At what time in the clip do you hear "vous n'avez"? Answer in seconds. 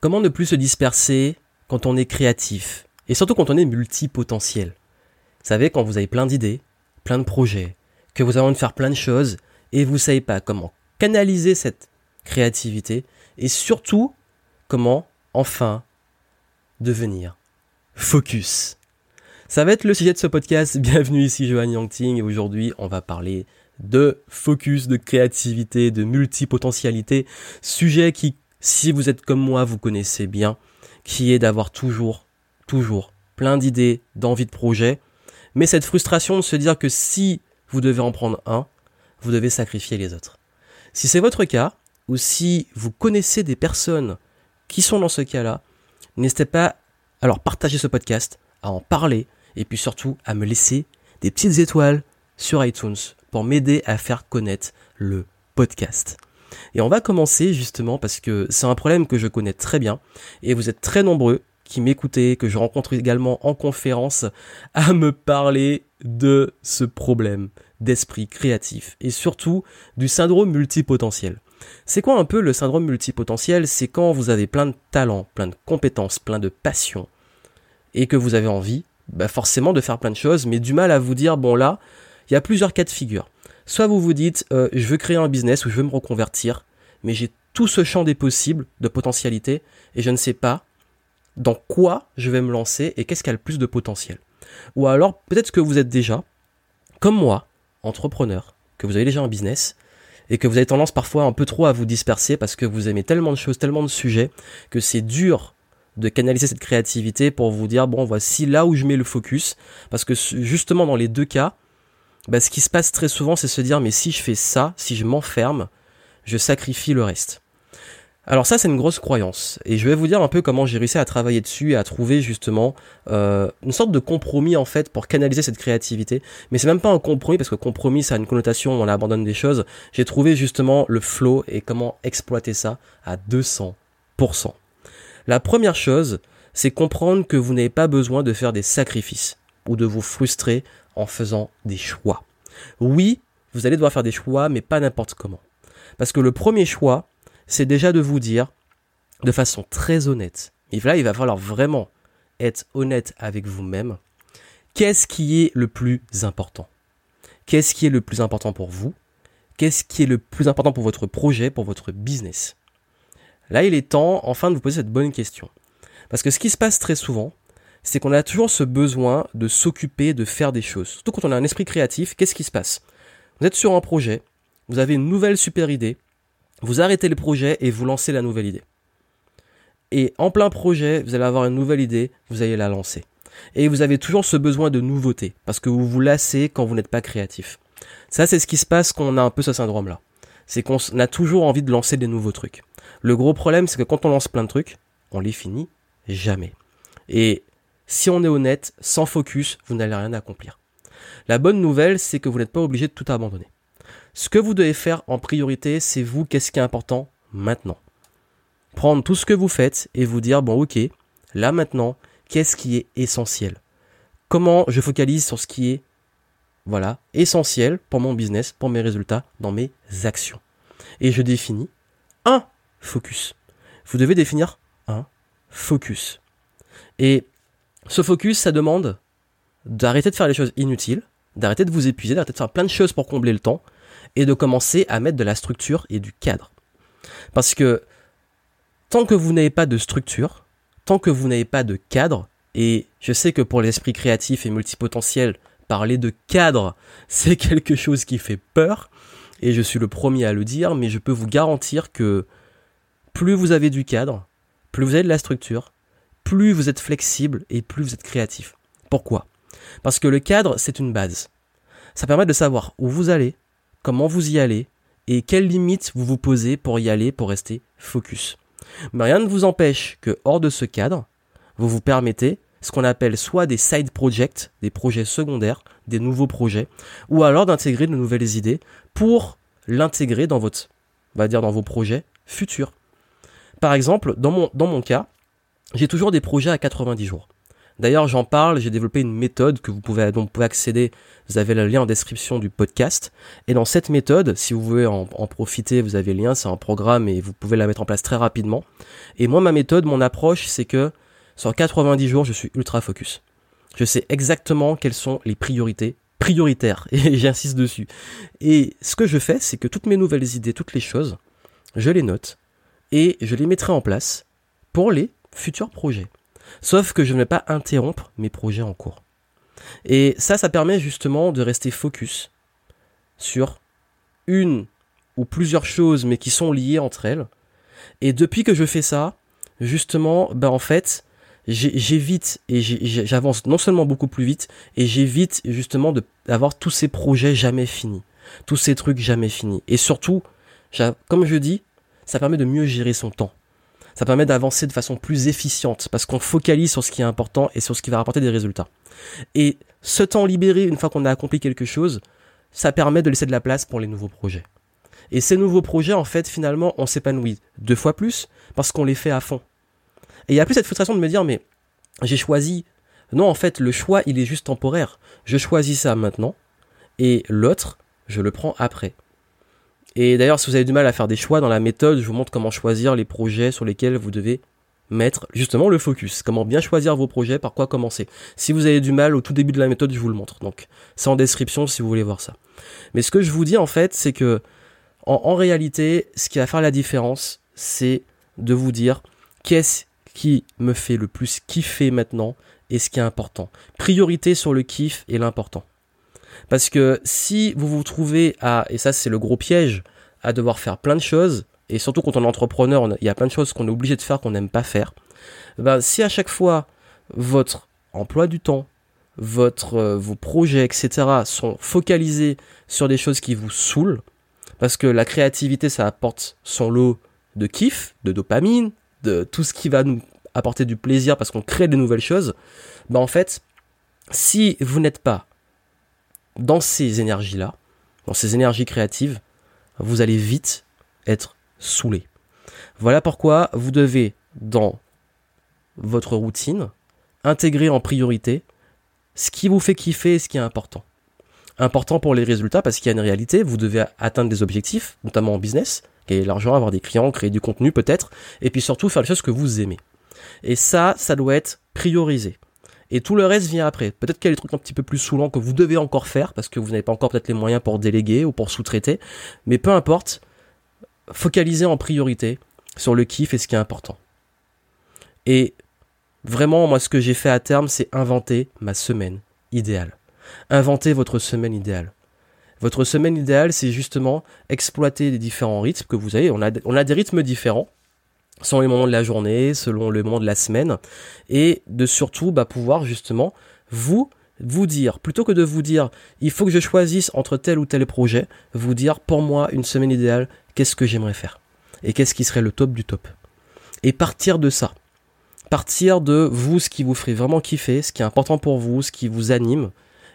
137.38-137.70, 239.14-239.50, 241.10-241.44, 456.58-456.82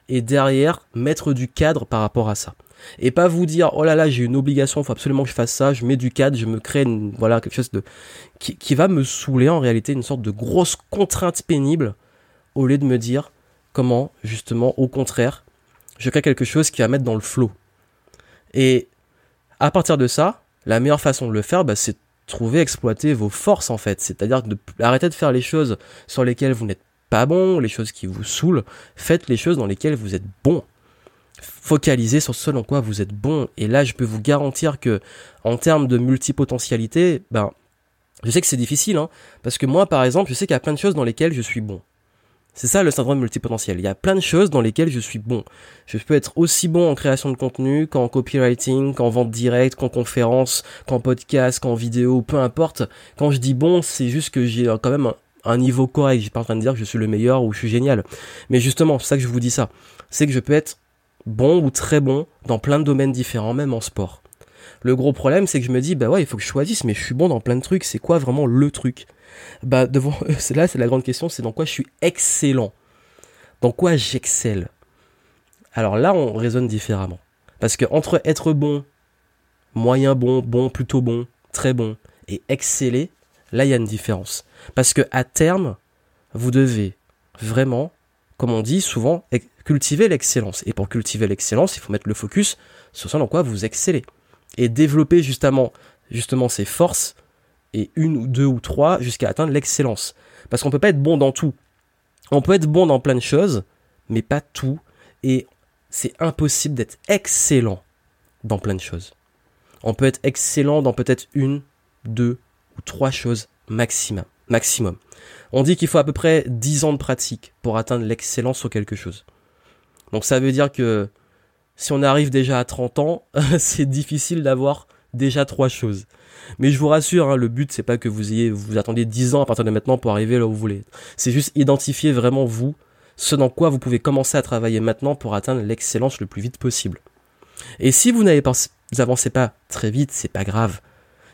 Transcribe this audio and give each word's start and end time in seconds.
et 0.10 0.22
derrière 0.22 0.82
mettre 0.94 1.34
du 1.34 1.48
cadre 1.48 1.86
par 1.86 2.02
rapport 2.02 2.30
à 2.30 2.36
ça. 2.36 2.56
Et 3.00 3.12
pas 3.12 3.28
vous 3.28 3.46
dire 3.46 3.72
oh 3.74 3.84
là 3.84 3.96
là 3.96 4.10
j'ai 4.10 4.24
une 4.24 4.36
obligation, 4.36 4.84
faut 4.84 4.92
absolument 4.92 5.24
que 5.24 5.30
je 5.30 5.34
fasse 5.34 5.52
ça, 5.52 5.74
je 5.74 5.86
mets 5.86 5.96
du 5.96 6.12
cadre, 6.12 6.36
je 6.36 6.46
me 6.46 6.60
crée 6.60 6.86
voilà 7.18 7.40
quelque 7.40 7.56
chose 7.56 7.72
de 7.72 7.82
qui, 8.40 8.58
qui 8.58 8.76
va 8.76 8.88
me 8.88 9.04
saouler 9.04 9.48
en 9.48 9.60
réalité 9.60 9.94
une 9.94 10.04
sorte 10.04 10.22
de 10.22 10.32
grosse 10.32 10.76
contrainte 10.90 11.44
pénible 11.44 11.96
au 12.56 12.68
lieu 12.68 12.78
de 12.78 12.86
me 12.86 12.98
dire 12.98 13.32
comment 13.72 14.12
justement 14.24 14.78
au 14.78 14.90
contraire 14.90 15.44
je 15.98 16.10
crée 16.10 16.22
quelque 16.22 16.46
chose 16.46 16.70
qui 16.70 16.82
va 16.82 16.88
mettre 16.88 17.04
dans 17.04 17.16
le 17.16 17.22
flow. 17.22 17.52
Et 18.54 18.88
à 19.60 19.72
partir 19.72 19.98
de 19.98 20.08
ça, 20.08 20.42
la 20.66 20.80
meilleure 20.80 21.02
façon 21.02 21.28
de 21.28 21.34
le 21.34 21.42
faire, 21.42 21.66
bah, 21.66 21.76
c'est 21.76 21.98
trouver, 22.28 22.60
exploiter 22.60 23.14
vos 23.14 23.30
forces 23.30 23.70
en 23.70 23.78
fait. 23.78 24.02
C'est-à-dire 24.02 24.44
de 24.44 24.58
arrêter 24.80 25.10
de 25.10 25.14
faire 25.14 25.32
les 25.32 25.42
choses 25.42 25.78
sur 26.08 26.24
lesquelles 26.24 26.54
vous 26.54 26.66
n'êtes 26.66 26.82
pas 27.14 27.28
bon, 27.28 27.60
les 27.60 27.70
choses 27.70 27.92
qui 27.92 28.08
vous 28.08 28.24
saoulent, 28.24 28.64
faites 28.96 29.30
les 29.30 29.38
choses 29.38 29.56
dans 29.56 29.68
lesquelles 29.68 29.94
vous 29.94 30.16
êtes 30.16 30.24
bon. 30.44 30.64
Focalisez 31.40 32.20
sur 32.20 32.34
ce 32.34 32.50
dans 32.50 32.64
quoi 32.64 32.80
vous 32.80 33.04
êtes 33.04 33.14
bon. 33.14 33.48
Et 33.56 33.68
là, 33.68 33.84
je 33.84 33.94
peux 33.94 34.04
vous 34.04 34.20
garantir 34.20 34.80
que, 34.80 35.00
en 35.44 35.58
termes 35.58 35.88
de 35.88 36.00
multipotentialité, 36.00 37.22
ben, 37.30 37.52
je 38.24 38.32
sais 38.32 38.42
que 38.42 38.48
c'est 38.48 38.58
difficile, 38.58 38.98
hein, 38.98 39.10
parce 39.44 39.60
que 39.60 39.68
moi, 39.68 39.86
par 39.86 40.04
exemple, 40.04 40.28
je 40.28 40.34
sais 40.34 40.48
qu'il 40.48 40.56
y 40.56 40.58
a 40.58 40.60
plein 40.60 40.74
de 40.74 40.80
choses 40.80 40.96
dans 40.96 41.04
lesquelles 41.04 41.34
je 41.34 41.44
suis 41.44 41.62
bon. 41.62 41.82
C'est 42.56 42.66
ça 42.66 42.82
le 42.82 42.90
syndrome 42.90 43.20
multipotentiel. 43.20 43.78
Il 43.78 43.84
y 43.84 43.88
a 43.88 43.94
plein 43.94 44.16
de 44.16 44.20
choses 44.20 44.50
dans 44.50 44.62
lesquelles 44.62 44.90
je 44.90 45.00
suis 45.00 45.20
bon. 45.20 45.44
Je 45.86 46.00
peux 46.00 46.16
être 46.16 46.34
aussi 46.36 46.68
bon 46.68 46.90
en 46.90 46.96
création 46.96 47.30
de 47.30 47.38
contenu 47.38 47.86
qu'en 47.86 48.08
copywriting, 48.08 48.96
qu'en 48.96 49.10
vente 49.10 49.30
directe, 49.30 49.76
qu'en 49.76 49.90
conférence, 49.90 50.64
qu'en 50.88 51.00
podcast, 51.00 51.60
qu'en 51.60 51.76
vidéo, 51.76 52.24
peu 52.24 52.38
importe. 52.38 52.82
Quand 53.20 53.30
je 53.30 53.38
dis 53.38 53.54
bon, 53.54 53.84
c'est 53.84 54.10
juste 54.10 54.32
que 54.32 54.48
j'ai 54.48 54.66
quand 54.82 54.90
même 54.90 55.14
un 55.44 55.58
niveau 55.58 55.88
correct. 55.88 56.18
Je 56.18 56.24
suis 56.24 56.30
pas 56.30 56.42
en 56.42 56.44
train 56.44 56.56
de 56.56 56.62
dire 56.62 56.74
que 56.74 56.80
je 56.80 56.84
suis 56.84 56.98
le 56.98 57.08
meilleur 57.08 57.44
ou 57.44 57.54
je 57.54 57.60
suis 57.60 57.70
génial. 57.70 58.04
Mais 58.50 58.60
justement, 58.60 59.00
c'est 59.00 59.08
ça 59.08 59.18
que 59.18 59.24
je 59.24 59.28
vous 59.28 59.40
dis 59.40 59.52
ça. 59.52 59.70
C'est 60.10 60.26
que 60.28 60.34
je 60.34 60.40
peux 60.40 60.54
être 60.54 60.78
bon 61.26 61.64
ou 61.64 61.70
très 61.70 62.00
bon 62.00 62.28
dans 62.46 62.60
plein 62.60 62.80
de 62.80 62.84
domaines 62.84 63.12
différents, 63.12 63.54
même 63.54 63.74
en 63.74 63.82
sport. 63.82 64.22
Le 64.82 64.96
gros 64.96 65.14
problème, 65.14 65.48
c'est 65.48 65.60
que 65.60 65.66
je 65.66 65.72
me 65.72 65.82
dis, 65.82 65.96
bah 65.96 66.10
ouais, 66.10 66.22
il 66.22 66.26
faut 66.26 66.38
que 66.38 66.44
je 66.44 66.48
choisisse, 66.48 66.84
mais 66.84 66.94
je 66.94 67.04
suis 67.04 67.16
bon 67.16 67.30
dans 67.30 67.40
plein 67.40 67.56
de 67.56 67.62
trucs. 67.62 67.84
C'est 67.84 68.00
quoi 68.00 68.18
vraiment 68.18 68.46
le 68.46 68.72
truc? 68.72 69.06
Bah 69.64 69.88
devant, 69.88 70.14
là, 70.56 70.68
c'est 70.68 70.78
la 70.78 70.88
grande 70.88 71.04
question, 71.04 71.30
c'est 71.30 71.42
dans 71.42 71.52
quoi 71.52 71.66
je 71.66 71.72
suis 71.72 71.88
excellent. 72.02 72.74
Dans 73.62 73.72
quoi 73.72 73.96
j'excelle? 73.96 74.68
Alors 75.74 75.98
là, 75.98 76.14
on 76.14 76.34
raisonne 76.34 76.68
différemment. 76.68 77.20
Parce 77.60 77.78
que 77.78 77.86
entre 77.90 78.22
être 78.26 78.54
bon, 78.54 78.84
moyen 79.74 80.16
bon, 80.16 80.42
bon, 80.42 80.70
plutôt 80.70 81.02
bon, 81.02 81.28
très 81.52 81.74
bon, 81.74 81.96
et 82.28 82.42
exceller, 82.50 83.10
là 83.54 83.64
il 83.64 83.70
y 83.70 83.74
a 83.74 83.78
une 83.78 83.86
différence. 83.86 84.44
Parce 84.76 84.94
que 84.94 85.08
à 85.12 85.24
terme, 85.24 85.78
vous 86.34 86.52
devez 86.52 86.98
vraiment, 87.40 87.92
comme 88.38 88.52
on 88.52 88.62
dit 88.62 88.82
souvent, 88.82 89.26
cultiver 89.64 90.10
l'excellence. 90.10 90.64
Et 90.66 90.74
pour 90.74 90.90
cultiver 90.90 91.28
l'excellence, 91.28 91.78
il 91.78 91.80
faut 91.80 91.94
mettre 91.94 92.10
le 92.10 92.14
focus 92.14 92.58
sur 92.92 93.10
ce 93.10 93.18
dans 93.18 93.28
quoi 93.28 93.44
vous 93.44 93.64
excellez. 93.64 94.02
Et 94.58 94.68
développer 94.70 95.24
justement, 95.24 95.72
justement 96.12 96.50
ces 96.50 96.66
forces, 96.66 97.16
et 97.76 97.90
une 97.96 98.18
ou 98.18 98.28
deux 98.28 98.46
ou 98.46 98.60
trois, 98.60 99.00
jusqu'à 99.00 99.30
atteindre 99.30 99.54
l'excellence. 99.54 100.14
Parce 100.50 100.62
qu'on 100.62 100.70
peut 100.70 100.80
pas 100.80 100.90
être 100.90 101.02
bon 101.02 101.18
dans 101.18 101.32
tout. 101.32 101.54
On 102.30 102.42
peut 102.42 102.54
être 102.54 102.68
bon 102.68 102.86
dans 102.86 103.00
plein 103.00 103.16
de 103.16 103.20
choses, 103.20 103.64
mais 104.10 104.22
pas 104.22 104.42
tout. 104.42 104.80
Et 105.24 105.48
c'est 105.90 106.14
impossible 106.20 106.76
d'être 106.76 106.98
excellent 107.08 107.82
dans 108.44 108.60
plein 108.60 108.76
de 108.76 108.82
choses. 108.82 109.14
On 109.84 109.94
peut 109.94 110.06
être 110.06 110.20
excellent 110.24 110.82
dans 110.82 110.94
peut-être 110.94 111.28
une, 111.34 111.62
deux 112.06 112.38
ou 112.78 112.82
trois 112.82 113.12
choses 113.12 113.48
maximum. 113.70 114.26
On 115.52 115.64
dit 115.64 115.76
qu'il 115.76 115.88
faut 115.88 115.98
à 115.98 116.04
peu 116.04 116.14
près 116.14 116.44
10 116.48 116.84
ans 116.84 116.94
de 116.94 116.98
pratique 116.98 117.54
pour 117.62 117.78
atteindre 117.78 118.06
l'excellence 118.06 118.58
sur 118.58 118.70
quelque 118.70 118.96
chose. 118.96 119.26
Donc 120.12 120.26
ça 120.26 120.40
veut 120.40 120.52
dire 120.52 120.72
que 120.72 121.10
si 121.76 121.92
on 121.92 122.04
arrive 122.04 122.30
déjà 122.30 122.60
à 122.60 122.66
30 122.66 123.00
ans, 123.00 123.24
c'est 123.58 123.86
difficile 123.86 124.44
d'avoir 124.44 124.88
déjà 125.14 125.46
trois 125.46 125.70
choses. 125.70 126.06
Mais 126.60 126.72
je 126.72 126.80
vous 126.80 126.88
rassure, 126.88 127.30
hein, 127.30 127.36
le 127.36 127.48
but 127.48 127.72
c'est 127.72 127.84
pas 127.84 127.98
que 127.98 128.10
vous 128.10 128.32
ayez, 128.32 128.50
vous 128.50 128.78
attendez 128.78 129.06
10 129.06 129.36
ans 129.36 129.42
à 129.42 129.46
partir 129.46 129.64
de 129.64 129.70
maintenant 129.70 129.98
pour 129.98 130.12
arriver 130.12 130.38
là 130.38 130.46
où 130.46 130.52
vous 130.52 130.58
voulez. 130.58 130.84
C'est 131.18 131.32
juste 131.32 131.52
identifier 131.56 132.12
vraiment 132.12 132.46
vous, 132.46 132.76
ce 133.16 133.36
dans 133.36 133.50
quoi 133.50 133.70
vous 133.70 133.80
pouvez 133.80 134.00
commencer 134.00 134.38
à 134.38 134.42
travailler 134.42 134.80
maintenant 134.80 135.16
pour 135.16 135.36
atteindre 135.36 135.62
l'excellence 135.62 136.20
le 136.20 136.26
plus 136.26 136.42
vite 136.42 136.58
possible. 136.58 137.00
Et 137.80 137.92
si 137.92 138.12
vous 138.12 138.24
n'avez 138.24 138.42
pas, 138.42 138.54
vous 138.92 139.02
avancez 139.02 139.30
pas 139.30 139.54
très 139.70 139.92
vite, 139.92 140.12
c'est 140.12 140.32
pas 140.32 140.44
grave. 140.44 140.82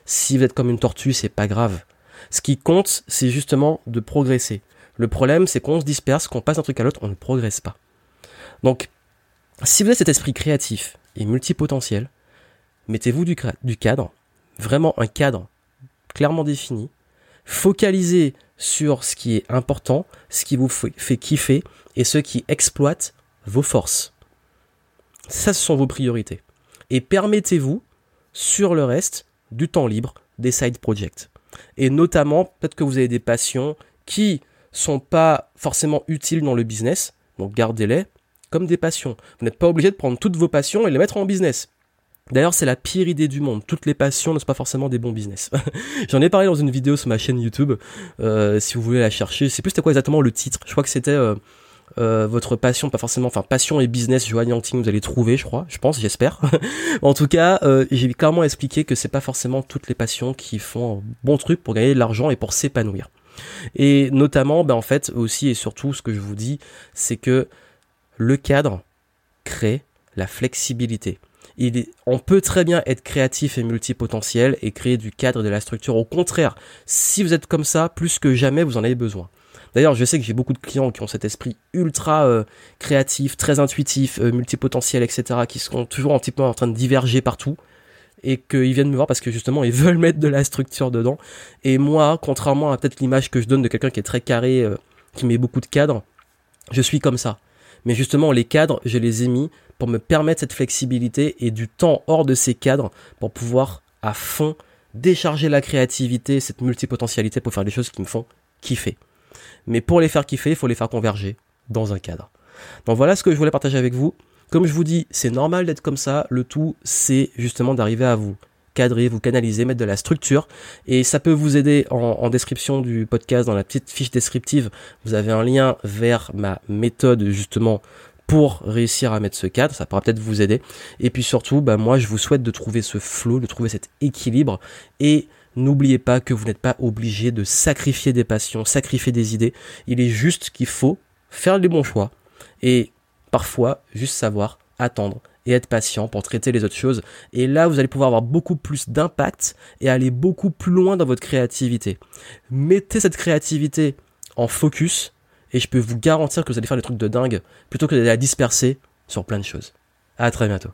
Si 0.09 0.39
vous 0.39 0.43
êtes 0.43 0.53
comme 0.53 0.71
une 0.71 0.79
tortue, 0.79 1.13
c'est 1.13 1.29
pas 1.29 1.47
grave. 1.47 1.83
Ce 2.31 2.41
qui 2.41 2.57
compte, 2.57 3.03
c'est 3.07 3.29
justement 3.29 3.79
de 3.85 3.99
progresser. 3.99 4.63
Le 4.95 5.07
problème, 5.07 5.45
c'est 5.45 5.61
qu'on 5.61 5.79
se 5.79 5.85
disperse, 5.85 6.27
qu'on 6.27 6.41
passe 6.41 6.55
d'un 6.55 6.63
truc 6.63 6.79
à 6.79 6.83
l'autre, 6.83 7.01
on 7.03 7.09
ne 7.09 7.13
progresse 7.13 7.61
pas. 7.61 7.77
Donc, 8.63 8.89
si 9.61 9.83
vous 9.83 9.89
avez 9.89 9.95
cet 9.95 10.09
esprit 10.09 10.33
créatif 10.33 10.97
et 11.15 11.25
multipotentiel, 11.25 12.09
mettez-vous 12.87 13.23
du, 13.23 13.35
du 13.63 13.77
cadre, 13.77 14.11
vraiment 14.57 14.99
un 14.99 15.05
cadre 15.05 15.47
clairement 16.15 16.43
défini, 16.43 16.89
focalisez 17.45 18.33
sur 18.57 19.03
ce 19.03 19.15
qui 19.15 19.35
est 19.35 19.45
important, 19.47 20.07
ce 20.29 20.43
qui 20.43 20.55
vous 20.55 20.69
fait 20.69 21.17
kiffer 21.17 21.63
et 21.95 22.03
ce 22.03 22.17
qui 22.17 22.45
exploite 22.47 23.13
vos 23.45 23.61
forces. 23.61 24.11
Ça, 25.27 25.53
ce 25.53 25.63
sont 25.63 25.75
vos 25.75 25.85
priorités. 25.85 26.41
Et 26.89 26.99
permettez-vous, 26.99 27.83
sur 28.33 28.73
le 28.73 28.85
reste, 28.85 29.27
du 29.51 29.69
temps 29.69 29.87
libre, 29.87 30.13
des 30.37 30.51
side 30.51 30.77
projects. 30.77 31.29
Et 31.77 31.89
notamment, 31.89 32.45
peut-être 32.45 32.75
que 32.75 32.83
vous 32.83 32.97
avez 32.97 33.07
des 33.07 33.19
passions 33.19 33.75
qui 34.05 34.41
sont 34.71 34.99
pas 34.99 35.51
forcément 35.55 36.03
utiles 36.07 36.41
dans 36.41 36.53
le 36.53 36.63
business, 36.63 37.13
donc 37.37 37.53
gardez-les 37.53 38.05
comme 38.49 38.65
des 38.65 38.77
passions. 38.77 39.15
Vous 39.39 39.45
n'êtes 39.45 39.59
pas 39.59 39.67
obligé 39.67 39.91
de 39.91 39.95
prendre 39.95 40.17
toutes 40.17 40.35
vos 40.35 40.47
passions 40.47 40.87
et 40.87 40.91
les 40.91 40.97
mettre 40.97 41.17
en 41.17 41.25
business. 41.25 41.69
D'ailleurs, 42.31 42.53
c'est 42.53 42.65
la 42.65 42.75
pire 42.75 43.07
idée 43.07 43.27
du 43.27 43.41
monde. 43.41 43.63
Toutes 43.65 43.85
les 43.85 43.95
passions 43.95 44.33
ne 44.33 44.39
sont 44.39 44.45
pas 44.45 44.53
forcément 44.53 44.89
des 44.89 44.99
bons 44.99 45.11
business. 45.11 45.49
J'en 46.09 46.21
ai 46.21 46.29
parlé 46.29 46.45
dans 46.45 46.55
une 46.55 46.69
vidéo 46.69 46.95
sur 46.95 47.09
ma 47.09 47.17
chaîne 47.17 47.39
YouTube. 47.39 47.73
Euh, 48.19 48.59
si 48.59 48.75
vous 48.75 48.81
voulez 48.81 48.99
la 48.99 49.09
chercher, 49.09 49.45
je 49.45 49.49
sais 49.49 49.61
plus 49.61 49.71
c'était 49.71 49.81
quoi 49.81 49.91
exactement 49.91 50.21
le 50.21 50.31
titre. 50.31 50.59
Je 50.65 50.71
crois 50.71 50.83
que 50.83 50.89
c'était 50.89 51.11
euh, 51.11 51.35
euh, 51.97 52.27
votre 52.27 52.55
passion, 52.55 52.89
pas 52.89 52.97
forcément, 52.97 53.27
enfin 53.27 53.41
passion 53.41 53.79
et 53.79 53.87
business, 53.87 54.27
Joanne 54.27 54.49
Yanting, 54.49 54.81
vous 54.81 54.89
allez 54.89 55.01
trouver, 55.01 55.37
je 55.37 55.45
crois, 55.45 55.65
je 55.69 55.77
pense, 55.77 55.99
j'espère. 55.99 56.39
en 57.01 57.13
tout 57.13 57.27
cas, 57.27 57.59
j'ai 57.91 58.13
clairement 58.13 58.43
expliqué 58.43 58.83
que 58.83 58.95
c'est 58.95 59.07
pas 59.07 59.21
forcément 59.21 59.61
toutes 59.61 59.87
les 59.87 59.95
passions 59.95 60.33
qui 60.33 60.59
font 60.59 61.03
bon 61.23 61.37
truc 61.37 61.63
pour 61.63 61.73
gagner 61.73 61.93
de 61.93 61.99
l'argent 61.99 62.29
et 62.29 62.35
pour 62.35 62.53
s'épanouir. 62.53 63.09
Et 63.75 64.09
notamment, 64.11 64.63
ben 64.63 64.75
en 64.75 64.81
fait, 64.81 65.11
aussi 65.15 65.49
et 65.49 65.53
surtout, 65.53 65.93
ce 65.93 66.01
que 66.01 66.13
je 66.13 66.19
vous 66.19 66.35
dis, 66.35 66.59
c'est 66.93 67.17
que 67.17 67.47
le 68.17 68.37
cadre 68.37 68.81
crée 69.45 69.83
la 70.15 70.27
flexibilité 70.27 71.19
on 72.05 72.19
peut 72.19 72.41
très 72.41 72.63
bien 72.63 72.81
être 72.85 73.03
créatif 73.03 73.57
et 73.57 73.63
multipotentiel 73.63 74.57
et 74.61 74.71
créer 74.71 74.97
du 74.97 75.11
cadre 75.11 75.43
de 75.43 75.49
la 75.49 75.59
structure. 75.59 75.95
Au 75.95 76.05
contraire, 76.05 76.55
si 76.85 77.23
vous 77.23 77.33
êtes 77.33 77.47
comme 77.47 77.63
ça, 77.63 77.89
plus 77.89 78.19
que 78.19 78.33
jamais, 78.33 78.63
vous 78.63 78.77
en 78.77 78.83
avez 78.83 78.95
besoin. 78.95 79.29
D'ailleurs, 79.75 79.95
je 79.95 80.05
sais 80.05 80.19
que 80.19 80.25
j'ai 80.25 80.33
beaucoup 80.33 80.53
de 80.53 80.57
clients 80.59 80.91
qui 80.91 81.01
ont 81.01 81.07
cet 81.07 81.25
esprit 81.25 81.55
ultra 81.73 82.25
euh, 82.25 82.43
créatif, 82.79 83.37
très 83.37 83.59
intuitif, 83.59 84.19
euh, 84.19 84.31
multipotentiel, 84.31 85.03
etc., 85.03 85.41
qui 85.47 85.59
sont 85.59 85.85
toujours 85.85 86.13
un 86.13 86.19
petit 86.19 86.31
peu 86.31 86.43
en 86.43 86.53
train 86.53 86.67
de 86.67 86.75
diverger 86.75 87.21
partout 87.21 87.55
et 88.23 88.37
qu'ils 88.37 88.73
viennent 88.73 88.89
me 88.89 88.95
voir 88.95 89.07
parce 89.07 89.21
que 89.21 89.31
justement 89.31 89.63
ils 89.63 89.71
veulent 89.71 89.97
mettre 89.97 90.19
de 90.19 90.27
la 90.27 90.43
structure 90.43 90.91
dedans. 90.91 91.17
Et 91.63 91.77
moi, 91.77 92.19
contrairement 92.21 92.71
à 92.71 92.77
peut-être 92.77 92.99
l'image 92.99 93.29
que 93.29 93.41
je 93.41 93.47
donne 93.47 93.61
de 93.61 93.67
quelqu'un 93.67 93.89
qui 93.89 93.99
est 93.99 94.03
très 94.03 94.21
carré, 94.21 94.63
euh, 94.63 94.75
qui 95.13 95.25
met 95.25 95.37
beaucoup 95.37 95.61
de 95.61 95.65
cadres, 95.65 96.03
je 96.71 96.81
suis 96.81 96.99
comme 96.99 97.17
ça. 97.17 97.39
Mais 97.85 97.95
justement, 97.95 98.31
les 98.31 98.43
cadres, 98.43 98.81
je 98.85 98.97
les 98.97 99.23
ai 99.23 99.27
mis 99.27 99.49
pour 99.77 99.87
me 99.87 99.99
permettre 99.99 100.41
cette 100.41 100.53
flexibilité 100.53 101.35
et 101.39 101.51
du 101.51 101.67
temps 101.67 102.03
hors 102.07 102.25
de 102.25 102.35
ces 102.35 102.53
cadres 102.53 102.91
pour 103.19 103.31
pouvoir 103.31 103.81
à 104.01 104.13
fond 104.13 104.55
décharger 104.93 105.49
la 105.49 105.61
créativité, 105.61 106.39
cette 106.39 106.61
multipotentialité 106.61 107.39
pour 107.39 107.53
faire 107.53 107.63
des 107.63 107.71
choses 107.71 107.89
qui 107.89 108.01
me 108.01 108.07
font 108.07 108.25
kiffer. 108.61 108.97
Mais 109.69 109.79
pour 109.79 110.01
les 110.01 110.09
faire 110.09 110.25
kiffer, 110.25 110.49
il 110.49 110.55
faut 110.57 110.67
les 110.67 110.75
faire 110.75 110.89
converger 110.89 111.37
dans 111.69 111.93
un 111.93 111.99
cadre. 111.99 112.29
Donc 112.85 112.97
voilà 112.97 113.15
ce 113.15 113.23
que 113.23 113.31
je 113.31 113.37
voulais 113.37 113.51
partager 113.51 113.77
avec 113.77 113.93
vous. 113.93 114.13
Comme 114.51 114.65
je 114.65 114.73
vous 114.73 114.83
dis, 114.83 115.07
c'est 115.11 115.29
normal 115.29 115.65
d'être 115.65 115.81
comme 115.81 115.95
ça. 115.95 116.27
Le 116.29 116.43
tout, 116.43 116.75
c'est 116.83 117.29
justement 117.37 117.75
d'arriver 117.75 118.05
à 118.05 118.15
vous 118.15 118.35
cadrer, 118.73 119.07
vous 119.07 119.19
canaliser, 119.19 119.65
mettre 119.65 119.79
de 119.79 119.85
la 119.85 119.97
structure. 119.97 120.47
Et 120.87 121.03
ça 121.03 121.19
peut 121.19 121.31
vous 121.31 121.57
aider 121.57 121.85
en, 121.91 122.29
description 122.29 122.81
du 122.81 123.05
podcast, 123.05 123.45
dans 123.45 123.53
la 123.53 123.63
petite 123.63 123.89
fiche 123.89 124.11
descriptive. 124.11 124.69
Vous 125.05 125.13
avez 125.13 125.31
un 125.31 125.43
lien 125.43 125.77
vers 125.83 126.31
ma 126.33 126.61
méthode 126.67 127.25
justement 127.29 127.81
pour 128.25 128.61
réussir 128.63 129.11
à 129.11 129.19
mettre 129.19 129.35
ce 129.35 129.47
cadre, 129.47 129.73
ça 129.73 129.87
pourra 129.87 130.01
peut-être 130.01 130.19
vous 130.19 130.41
aider. 130.41 130.61
Et 130.99 131.09
puis 131.09 131.23
surtout, 131.23 131.61
bah 131.61 131.77
moi 131.77 131.97
je 131.97 132.05
vous 132.05 132.19
souhaite 132.19 132.43
de 132.43 132.51
trouver 132.51 132.83
ce 132.83 132.99
flow, 132.99 133.39
de 133.39 133.47
trouver 133.47 133.69
cet 133.69 133.89
équilibre 134.01 134.59
et 134.99 135.27
N'oubliez 135.55 135.97
pas 135.97 136.19
que 136.19 136.33
vous 136.33 136.45
n'êtes 136.45 136.59
pas 136.59 136.75
obligé 136.79 137.31
de 137.31 137.43
sacrifier 137.43 138.13
des 138.13 138.23
passions, 138.23 138.65
sacrifier 138.65 139.11
des 139.11 139.33
idées. 139.33 139.53
Il 139.87 139.99
est 139.99 140.09
juste 140.09 140.51
qu'il 140.51 140.67
faut 140.67 140.97
faire 141.29 141.57
les 141.57 141.67
bons 141.67 141.83
choix 141.83 142.11
et 142.61 142.91
parfois 143.31 143.83
juste 143.93 144.15
savoir 144.15 144.59
attendre 144.77 145.21
et 145.45 145.51
être 145.51 145.67
patient 145.67 146.07
pour 146.07 146.23
traiter 146.23 146.51
les 146.51 146.63
autres 146.63 146.75
choses. 146.75 147.01
Et 147.33 147.47
là, 147.47 147.67
vous 147.67 147.79
allez 147.79 147.87
pouvoir 147.87 148.07
avoir 148.07 148.21
beaucoup 148.21 148.55
plus 148.55 148.89
d'impact 148.89 149.55
et 149.81 149.89
aller 149.89 150.11
beaucoup 150.11 150.51
plus 150.51 150.71
loin 150.71 150.97
dans 150.97 151.05
votre 151.05 151.21
créativité. 151.21 151.97
Mettez 152.51 152.99
cette 152.99 153.17
créativité 153.17 153.95
en 154.35 154.47
focus 154.47 155.13
et 155.51 155.59
je 155.59 155.67
peux 155.67 155.79
vous 155.79 155.97
garantir 155.97 156.45
que 156.45 156.51
vous 156.51 156.59
allez 156.59 156.67
faire 156.67 156.77
des 156.77 156.83
trucs 156.83 156.97
de 156.97 157.07
dingue 157.07 157.41
plutôt 157.69 157.87
que 157.87 157.95
d'aller 157.95 158.07
la 158.07 158.17
disperser 158.17 158.79
sur 159.07 159.25
plein 159.25 159.39
de 159.39 159.43
choses. 159.43 159.73
À 160.17 160.31
très 160.31 160.47
bientôt. 160.47 160.69